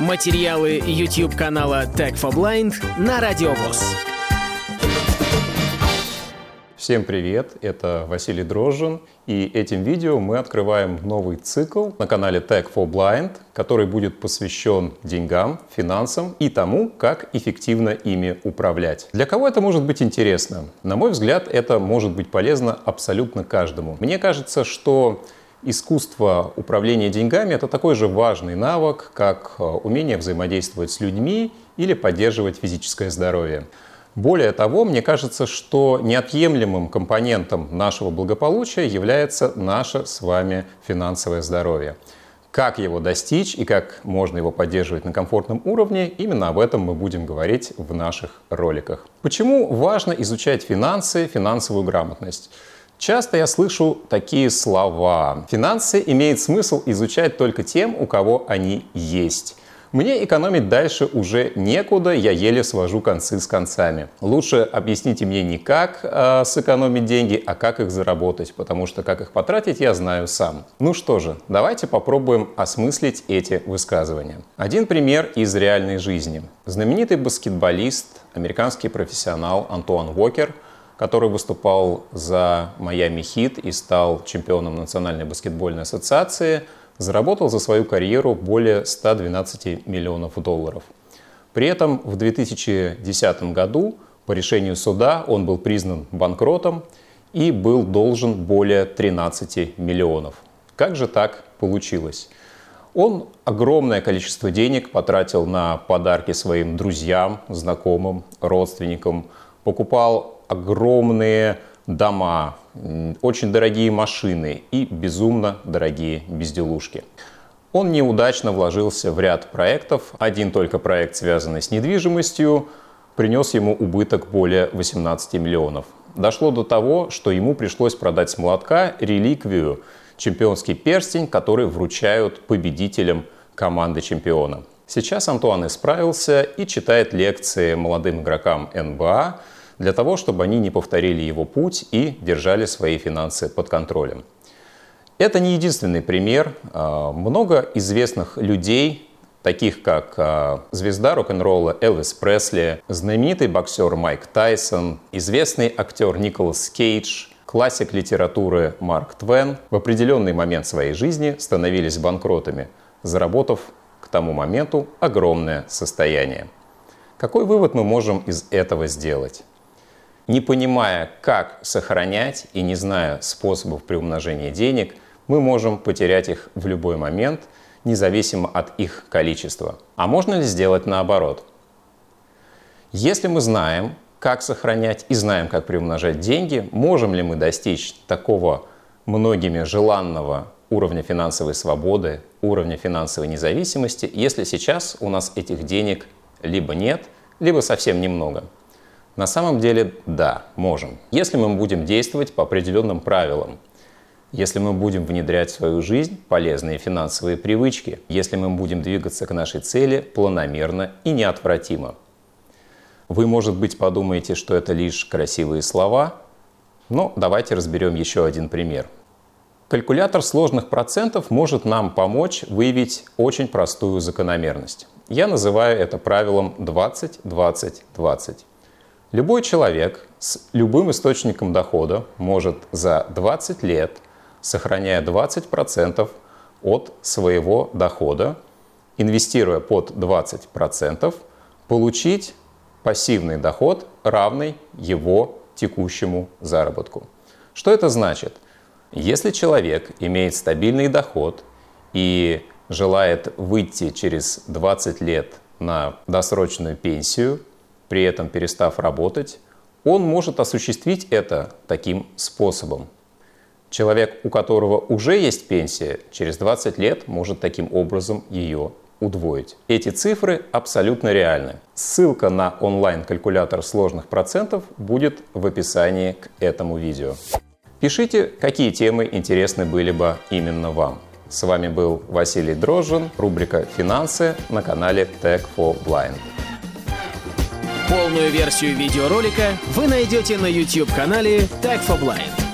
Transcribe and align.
Материалы 0.00 0.82
YouTube 0.84 1.34
канала 1.34 1.86
Tech 1.86 2.16
for 2.20 2.30
Blind 2.30 2.74
на 2.98 3.18
Радиовоз. 3.18 3.82
Всем 6.76 7.02
привет, 7.02 7.52
это 7.62 8.04
Василий 8.06 8.42
Дрожжин, 8.42 9.00
и 9.26 9.50
этим 9.54 9.84
видео 9.84 10.20
мы 10.20 10.36
открываем 10.36 10.98
новый 11.02 11.38
цикл 11.38 11.92
на 11.98 12.06
канале 12.06 12.40
Tech 12.40 12.66
for 12.74 12.86
Blind, 12.86 13.30
который 13.54 13.86
будет 13.86 14.20
посвящен 14.20 14.92
деньгам, 15.02 15.60
финансам 15.74 16.36
и 16.40 16.50
тому, 16.50 16.90
как 16.90 17.30
эффективно 17.32 17.88
ими 17.88 18.38
управлять. 18.44 19.08
Для 19.14 19.24
кого 19.24 19.48
это 19.48 19.62
может 19.62 19.82
быть 19.82 20.02
интересно? 20.02 20.64
На 20.82 20.96
мой 20.96 21.12
взгляд, 21.12 21.48
это 21.48 21.78
может 21.78 22.10
быть 22.10 22.30
полезно 22.30 22.78
абсолютно 22.84 23.44
каждому. 23.44 23.96
Мне 23.98 24.18
кажется, 24.18 24.62
что 24.62 25.24
искусство 25.66 26.52
управления 26.56 27.10
деньгами– 27.10 27.52
это 27.54 27.68
такой 27.68 27.94
же 27.94 28.08
важный 28.08 28.54
навык, 28.54 29.10
как 29.12 29.56
э, 29.58 29.62
умение 29.62 30.16
взаимодействовать 30.16 30.90
с 30.90 31.00
людьми 31.00 31.52
или 31.76 31.92
поддерживать 31.92 32.56
физическое 32.56 33.10
здоровье. 33.10 33.66
Более 34.14 34.52
того, 34.52 34.86
мне 34.86 35.02
кажется, 35.02 35.46
что 35.46 36.00
неотъемлемым 36.02 36.88
компонентом 36.88 37.68
нашего 37.76 38.10
благополучия 38.10 38.86
является 38.86 39.52
наше 39.56 40.06
с 40.06 40.22
вами 40.22 40.64
финансовое 40.86 41.42
здоровье. 41.42 41.96
Как 42.50 42.78
его 42.78 43.00
достичь 43.00 43.54
и 43.54 43.66
как 43.66 44.00
можно 44.04 44.38
его 44.38 44.50
поддерживать 44.50 45.04
на 45.04 45.12
комфортном 45.12 45.60
уровне, 45.66 46.08
именно 46.08 46.48
об 46.48 46.58
этом 46.58 46.80
мы 46.80 46.94
будем 46.94 47.26
говорить 47.26 47.74
в 47.76 47.92
наших 47.92 48.40
роликах. 48.48 49.06
Почему 49.20 49.66
важно 49.74 50.12
изучать 50.12 50.62
финансы, 50.62 51.26
финансовую 51.26 51.84
грамотность? 51.84 52.50
Часто 52.98 53.36
я 53.36 53.46
слышу 53.46 53.98
такие 54.08 54.48
слова. 54.50 55.46
Финансы 55.50 56.02
имеет 56.06 56.40
смысл 56.40 56.82
изучать 56.86 57.36
только 57.36 57.62
тем, 57.62 57.94
у 57.98 58.06
кого 58.06 58.46
они 58.48 58.86
есть. 58.94 59.56
Мне 59.92 60.24
экономить 60.24 60.68
дальше 60.68 61.08
уже 61.12 61.52
некуда, 61.54 62.10
я 62.10 62.30
еле 62.30 62.64
свожу 62.64 63.00
концы 63.00 63.38
с 63.38 63.46
концами. 63.46 64.08
Лучше 64.20 64.68
объясните 64.70 65.24
мне 65.24 65.42
не 65.42 65.58
как 65.58 66.00
э, 66.02 66.42
сэкономить 66.44 67.04
деньги, 67.04 67.42
а 67.46 67.54
как 67.54 67.80
их 67.80 67.90
заработать, 67.90 68.52
потому 68.54 68.86
что 68.86 69.02
как 69.02 69.20
их 69.20 69.30
потратить 69.30 69.80
я 69.80 69.94
знаю 69.94 70.26
сам. 70.26 70.64
Ну 70.80 70.92
что 70.92 71.18
же, 71.18 71.36
давайте 71.48 71.86
попробуем 71.86 72.50
осмыслить 72.56 73.24
эти 73.28 73.62
высказывания. 73.64 74.40
Один 74.56 74.86
пример 74.86 75.30
из 75.34 75.54
реальной 75.54 75.98
жизни. 75.98 76.42
Знаменитый 76.64 77.16
баскетболист, 77.16 78.22
американский 78.34 78.88
профессионал 78.88 79.66
Антуан 79.70 80.08
Уокер– 80.08 80.52
который 80.96 81.28
выступал 81.28 82.06
за 82.12 82.70
Майами 82.78 83.22
Хит 83.22 83.58
и 83.58 83.72
стал 83.72 84.24
чемпионом 84.24 84.76
Национальной 84.76 85.24
баскетбольной 85.24 85.82
ассоциации, 85.82 86.62
заработал 86.98 87.48
за 87.48 87.58
свою 87.58 87.84
карьеру 87.84 88.34
более 88.34 88.86
112 88.86 89.86
миллионов 89.86 90.34
долларов. 90.36 90.84
При 91.52 91.66
этом 91.66 92.00
в 92.04 92.16
2010 92.16 93.42
году 93.52 93.98
по 94.24 94.32
решению 94.32 94.76
суда 94.76 95.24
он 95.26 95.46
был 95.46 95.58
признан 95.58 96.06
банкротом 96.10 96.84
и 97.32 97.50
был 97.50 97.82
должен 97.82 98.44
более 98.44 98.86
13 98.86 99.78
миллионов. 99.78 100.36
Как 100.74 100.96
же 100.96 101.06
так 101.06 101.44
получилось? 101.58 102.28
Он 102.94 103.28
огромное 103.44 104.00
количество 104.00 104.50
денег 104.50 104.90
потратил 104.90 105.44
на 105.44 105.76
подарки 105.76 106.32
своим 106.32 106.78
друзьям, 106.78 107.42
знакомым, 107.48 108.24
родственникам, 108.40 109.26
покупал 109.64 110.35
огромные 110.48 111.58
дома, 111.86 112.56
очень 113.22 113.52
дорогие 113.52 113.90
машины 113.90 114.62
и 114.70 114.86
безумно 114.90 115.58
дорогие 115.64 116.22
безделушки. 116.28 117.04
Он 117.72 117.92
неудачно 117.92 118.52
вложился 118.52 119.12
в 119.12 119.20
ряд 119.20 119.50
проектов. 119.50 120.14
Один 120.18 120.50
только 120.50 120.78
проект, 120.78 121.16
связанный 121.16 121.60
с 121.60 121.70
недвижимостью, 121.70 122.68
принес 123.16 123.54
ему 123.54 123.74
убыток 123.74 124.28
более 124.28 124.70
18 124.72 125.34
миллионов. 125.34 125.86
Дошло 126.14 126.50
до 126.50 126.64
того, 126.64 127.10
что 127.10 127.30
ему 127.30 127.54
пришлось 127.54 127.94
продать 127.94 128.30
с 128.30 128.38
молотка 128.38 128.94
реликвию, 129.00 129.82
чемпионский 130.16 130.74
перстень, 130.74 131.26
который 131.26 131.66
вручают 131.66 132.40
победителям 132.46 133.26
команды 133.54 134.00
чемпиона. 134.00 134.62
Сейчас 134.86 135.28
Антуан 135.28 135.66
исправился 135.66 136.42
и 136.42 136.66
читает 136.66 137.12
лекции 137.12 137.74
молодым 137.74 138.22
игрокам 138.22 138.70
НБА, 138.72 139.40
для 139.78 139.92
того, 139.92 140.16
чтобы 140.16 140.44
они 140.44 140.58
не 140.58 140.70
повторили 140.70 141.22
его 141.22 141.44
путь 141.44 141.86
и 141.92 142.18
держали 142.20 142.64
свои 142.66 142.98
финансы 142.98 143.48
под 143.48 143.68
контролем. 143.68 144.24
Это 145.18 145.40
не 145.40 145.54
единственный 145.54 146.02
пример. 146.02 146.54
А, 146.72 147.12
много 147.12 147.68
известных 147.74 148.36
людей, 148.36 149.08
таких 149.42 149.82
как 149.82 150.14
а, 150.18 150.64
звезда 150.72 151.14
рок-н-ролла 151.14 151.76
Элвис 151.80 152.12
Пресли, 152.12 152.82
знаменитый 152.88 153.48
боксер 153.48 153.96
Майк 153.96 154.26
Тайсон, 154.26 155.00
известный 155.12 155.72
актер 155.74 156.18
Николас 156.18 156.68
Кейдж, 156.68 157.28
классик 157.46 157.94
литературы 157.94 158.74
Марк 158.80 159.14
Твен 159.14 159.56
в 159.70 159.76
определенный 159.76 160.34
момент 160.34 160.66
своей 160.66 160.92
жизни 160.92 161.36
становились 161.38 161.96
банкротами, 161.96 162.68
заработав 163.02 163.60
к 164.02 164.08
тому 164.08 164.34
моменту 164.34 164.86
огромное 165.00 165.64
состояние. 165.68 166.48
Какой 167.16 167.46
вывод 167.46 167.72
мы 167.72 167.84
можем 167.84 168.18
из 168.26 168.44
этого 168.50 168.86
сделать? 168.86 169.44
Не 170.26 170.40
понимая, 170.40 171.08
как 171.20 171.60
сохранять 171.62 172.46
и 172.52 172.60
не 172.60 172.74
зная 172.74 173.20
способов 173.20 173.84
приумножения 173.84 174.50
денег, 174.50 174.96
мы 175.28 175.40
можем 175.40 175.78
потерять 175.78 176.28
их 176.28 176.48
в 176.56 176.66
любой 176.66 176.96
момент, 176.96 177.42
независимо 177.84 178.50
от 178.52 178.78
их 178.78 179.06
количества. 179.08 179.78
А 179.94 180.08
можно 180.08 180.34
ли 180.34 180.42
сделать 180.42 180.84
наоборот? 180.84 181.44
Если 182.90 183.28
мы 183.28 183.40
знаем, 183.40 183.94
как 184.18 184.42
сохранять 184.42 185.06
и 185.08 185.14
знаем, 185.14 185.46
как 185.46 185.66
приумножать 185.66 186.18
деньги, 186.18 186.68
можем 186.72 187.14
ли 187.14 187.22
мы 187.22 187.36
достичь 187.36 187.94
такого 188.08 188.66
многими 189.04 189.62
желанного 189.62 190.52
уровня 190.70 191.04
финансовой 191.04 191.54
свободы, 191.54 192.20
уровня 192.42 192.76
финансовой 192.76 193.28
независимости, 193.28 194.10
если 194.12 194.42
сейчас 194.42 194.96
у 194.98 195.08
нас 195.08 195.30
этих 195.36 195.62
денег 195.62 196.08
либо 196.42 196.74
нет, 196.74 197.04
либо 197.38 197.60
совсем 197.60 198.00
немного– 198.00 198.42
на 199.16 199.26
самом 199.26 199.60
деле, 199.60 199.94
да, 200.04 200.44
можем. 200.56 200.98
Если 201.10 201.38
мы 201.38 201.56
будем 201.56 201.86
действовать 201.86 202.34
по 202.34 202.42
определенным 202.42 203.00
правилам, 203.00 203.58
если 204.30 204.58
мы 204.58 204.74
будем 204.74 205.06
внедрять 205.06 205.50
в 205.50 205.54
свою 205.54 205.80
жизнь 205.80 206.20
полезные 206.28 206.76
финансовые 206.76 207.38
привычки, 207.38 208.00
если 208.08 208.36
мы 208.36 208.50
будем 208.50 208.82
двигаться 208.82 209.26
к 209.26 209.32
нашей 209.32 209.60
цели 209.62 210.00
планомерно 210.00 210.92
и 211.04 211.12
неотвратимо. 211.12 211.94
Вы, 213.08 213.26
может 213.26 213.54
быть, 213.54 213.78
подумаете, 213.78 214.34
что 214.34 214.54
это 214.54 214.74
лишь 214.74 215.06
красивые 215.06 215.62
слова, 215.62 216.16
но 216.90 217.12
давайте 217.16 217.54
разберем 217.54 217.94
еще 217.94 218.26
один 218.26 218.48
пример. 218.50 218.88
Калькулятор 219.68 220.22
сложных 220.22 220.68
процентов 220.68 221.30
может 221.30 221.64
нам 221.64 221.94
помочь 221.94 222.44
выявить 222.48 223.04
очень 223.16 223.48
простую 223.48 224.00
закономерность. 224.00 224.88
Я 225.08 225.26
называю 225.26 225.78
это 225.78 225.98
правилом 225.98 226.54
20-20-20. 226.58 228.44
Любой 229.12 229.42
человек 229.42 230.06
с 230.18 230.48
любым 230.52 230.90
источником 230.90 231.52
дохода 231.52 232.06
может 232.18 232.56
за 232.72 233.06
20 233.10 233.62
лет, 233.62 233.98
сохраняя 234.40 235.00
20% 235.00 236.10
от 236.62 236.92
своего 237.02 237.70
дохода, 237.72 238.36
инвестируя 238.96 239.60
под 239.60 239.92
20%, 239.92 241.14
получить 241.68 242.34
пассивный 242.82 243.36
доход, 243.36 243.86
равный 244.02 244.56
его 244.76 245.38
текущему 245.54 246.28
заработку. 246.40 247.06
Что 247.54 247.70
это 247.70 247.88
значит? 247.88 248.36
Если 248.90 249.30
человек 249.30 249.90
имеет 250.00 250.34
стабильный 250.34 250.88
доход 250.88 251.44
и 251.92 252.44
желает 252.68 253.32
выйти 253.36 253.90
через 253.90 254.42
20 254.48 255.00
лет 255.00 255.36
на 255.60 256.00
досрочную 256.08 256.76
пенсию, 256.76 257.40
при 257.88 258.02
этом 258.04 258.28
перестав 258.28 258.78
работать, 258.78 259.38
он 259.84 260.02
может 260.02 260.40
осуществить 260.40 261.06
это 261.10 261.52
таким 261.66 262.06
способом. 262.16 262.88
Человек, 263.70 264.20
у 264.24 264.30
которого 264.30 264.78
уже 264.78 265.16
есть 265.16 265.48
пенсия, 265.48 266.00
через 266.10 266.38
20 266.38 266.78
лет 266.78 267.08
может 267.08 267.40
таким 267.40 267.68
образом 267.72 268.24
ее 268.30 268.72
удвоить. 269.00 269.56
Эти 269.68 269.90
цифры 269.90 270.42
абсолютно 270.52 271.12
реальны. 271.12 271.56
Ссылка 271.74 272.30
на 272.30 272.56
онлайн-калькулятор 272.60 273.62
сложных 273.62 274.06
процентов 274.06 274.64
будет 274.78 275.22
в 275.34 275.46
описании 275.46 276.12
к 276.12 276.30
этому 276.40 276.78
видео. 276.78 277.14
Пишите, 277.80 278.24
какие 278.24 278.70
темы 278.70 279.08
интересны 279.10 279.66
были 279.66 279.90
бы 279.90 280.16
именно 280.30 280.70
вам. 280.70 280.98
С 281.28 281.42
вами 281.42 281.68
был 281.68 282.02
Василий 282.08 282.54
Дрожжин, 282.54 283.10
рубрика 283.18 283.66
«Финансы» 283.76 284.34
на 284.48 284.62
канале 284.62 285.08
Tech 285.22 285.44
for 285.56 285.76
Blind. 285.84 286.14
Полную 288.16 288.32
версию 288.32 288.74
видеоролика 288.76 289.58
вы 289.74 289.88
найдете 289.88 290.38
на 290.38 290.46
YouTube-канале 290.46 291.40
Tag 291.60 291.86
for 291.86 292.00
Blind. 292.00 292.45